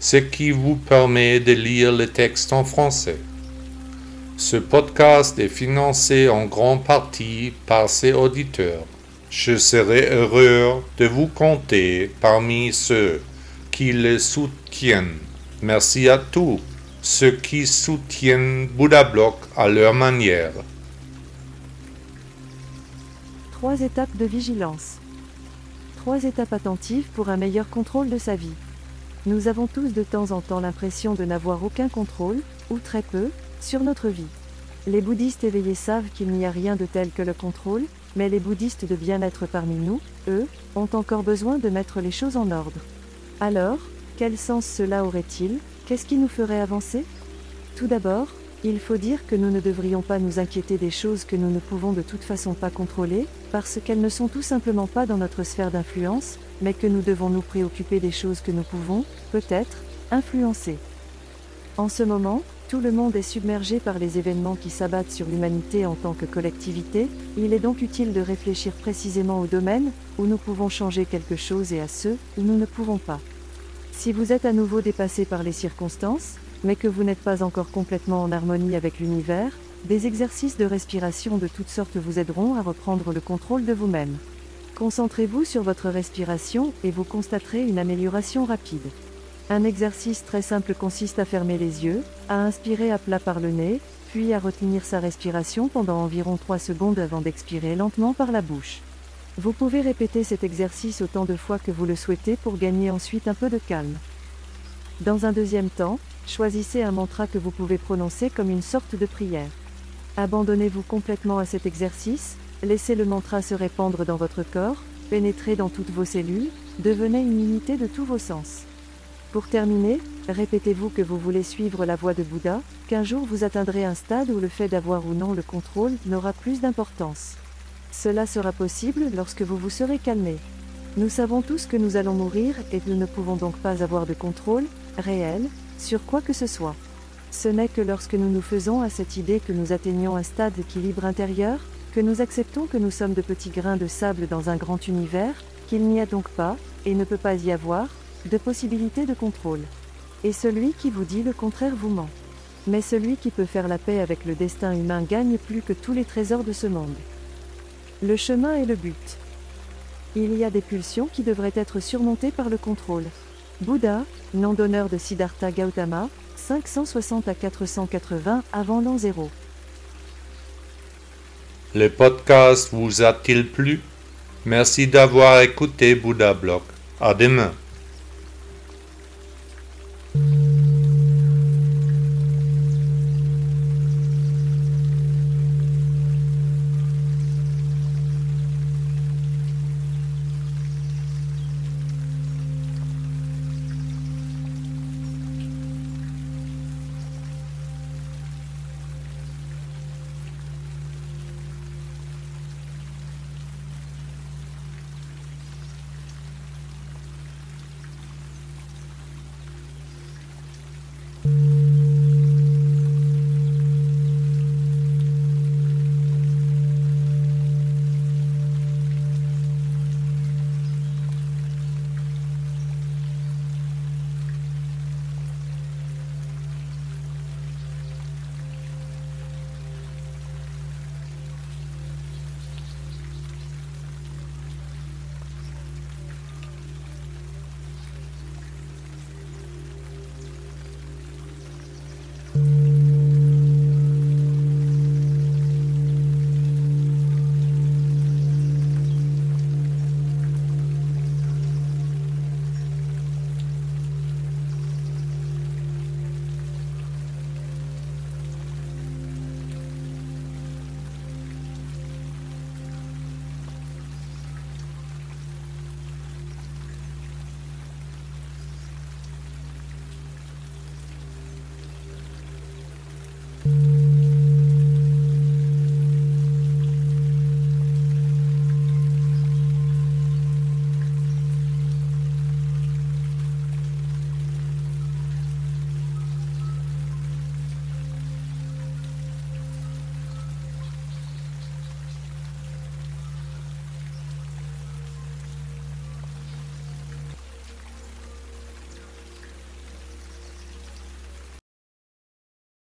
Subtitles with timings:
[0.00, 3.18] ce qui vous permet de lire le texte en français.
[4.38, 8.84] Ce podcast est financé en grande partie par ses auditeurs.
[9.28, 13.20] Je serai heureux de vous compter parmi ceux
[13.70, 15.18] qui le soutiennent.
[15.60, 16.58] Merci à tous
[17.02, 20.52] ceux qui soutiennent Bouddha Block à leur manière.
[23.52, 24.96] Trois étapes de vigilance.
[25.98, 28.54] Trois étapes attentives pour un meilleur contrôle de sa vie.
[29.26, 32.40] Nous avons tous de temps en temps l'impression de n'avoir aucun contrôle,
[32.70, 33.28] ou très peu,
[33.60, 34.24] sur notre vie.
[34.86, 37.84] Les bouddhistes éveillés savent qu'il n'y a rien de tel que le contrôle,
[38.16, 42.38] mais les bouddhistes de bien-être parmi nous, eux, ont encore besoin de mettre les choses
[42.38, 42.80] en ordre.
[43.40, 43.78] Alors,
[44.16, 45.58] quel sens cela aurait-il?
[45.84, 47.04] Qu'est-ce qui nous ferait avancer?
[47.76, 48.28] Tout d'abord,
[48.62, 51.60] il faut dire que nous ne devrions pas nous inquiéter des choses que nous ne
[51.60, 55.42] pouvons de toute façon pas contrôler, parce qu'elles ne sont tout simplement pas dans notre
[55.42, 59.78] sphère d'influence, mais que nous devons nous préoccuper des choses que nous pouvons, peut-être,
[60.10, 60.76] influencer.
[61.78, 65.86] En ce moment, tout le monde est submergé par les événements qui s'abattent sur l'humanité
[65.86, 70.36] en tant que collectivité, il est donc utile de réfléchir précisément aux domaines où nous
[70.36, 73.18] pouvons changer quelque chose et à ceux où nous ne pouvons pas.
[73.90, 76.34] Si vous êtes à nouveau dépassé par les circonstances,
[76.64, 79.52] mais que vous n'êtes pas encore complètement en harmonie avec l'univers,
[79.84, 84.18] des exercices de respiration de toutes sortes vous aideront à reprendre le contrôle de vous-même.
[84.76, 88.86] Concentrez-vous sur votre respiration et vous constaterez une amélioration rapide.
[89.48, 93.50] Un exercice très simple consiste à fermer les yeux, à inspirer à plat par le
[93.50, 93.80] nez,
[94.12, 98.80] puis à retenir sa respiration pendant environ 3 secondes avant d'expirer lentement par la bouche.
[99.38, 103.28] Vous pouvez répéter cet exercice autant de fois que vous le souhaitez pour gagner ensuite
[103.28, 103.96] un peu de calme.
[105.00, 109.06] Dans un deuxième temps, choisissez un mantra que vous pouvez prononcer comme une sorte de
[109.06, 109.50] prière.
[110.16, 115.68] Abandonnez-vous complètement à cet exercice, laissez le mantra se répandre dans votre corps, pénétrer dans
[115.68, 118.62] toutes vos cellules, devenez une unité de tous vos sens.
[119.32, 123.84] Pour terminer, répétez-vous que vous voulez suivre la voie de Bouddha, qu'un jour vous atteindrez
[123.84, 127.36] un stade où le fait d'avoir ou non le contrôle n'aura plus d'importance.
[127.92, 130.36] Cela sera possible lorsque vous vous serez calmé.
[130.96, 134.14] Nous savons tous que nous allons mourir et nous ne pouvons donc pas avoir de
[134.14, 134.64] contrôle,
[134.98, 135.48] réel,
[135.80, 136.76] sur quoi que ce soit.
[137.30, 140.54] Ce n'est que lorsque nous nous faisons à cette idée que nous atteignons un stade
[140.54, 141.60] d'équilibre intérieur,
[141.92, 145.34] que nous acceptons que nous sommes de petits grains de sable dans un grand univers,
[145.68, 146.56] qu'il n'y a donc pas,
[146.86, 147.88] et ne peut pas y avoir,
[148.26, 149.60] de possibilité de contrôle.
[150.24, 152.08] Et celui qui vous dit le contraire vous ment.
[152.66, 155.92] Mais celui qui peut faire la paix avec le destin humain gagne plus que tous
[155.92, 156.94] les trésors de ce monde.
[158.02, 159.18] Le chemin est le but.
[160.16, 163.04] Il y a des pulsions qui devraient être surmontées par le contrôle.
[163.60, 169.30] Bouddha, nom d'honneur de Siddhartha Gautama, 560 à 480 avant l'an 0.
[171.74, 173.80] Le podcast vous a-t-il plu?
[174.46, 176.62] Merci d'avoir écouté Bouddha Blog.
[177.00, 177.52] À demain.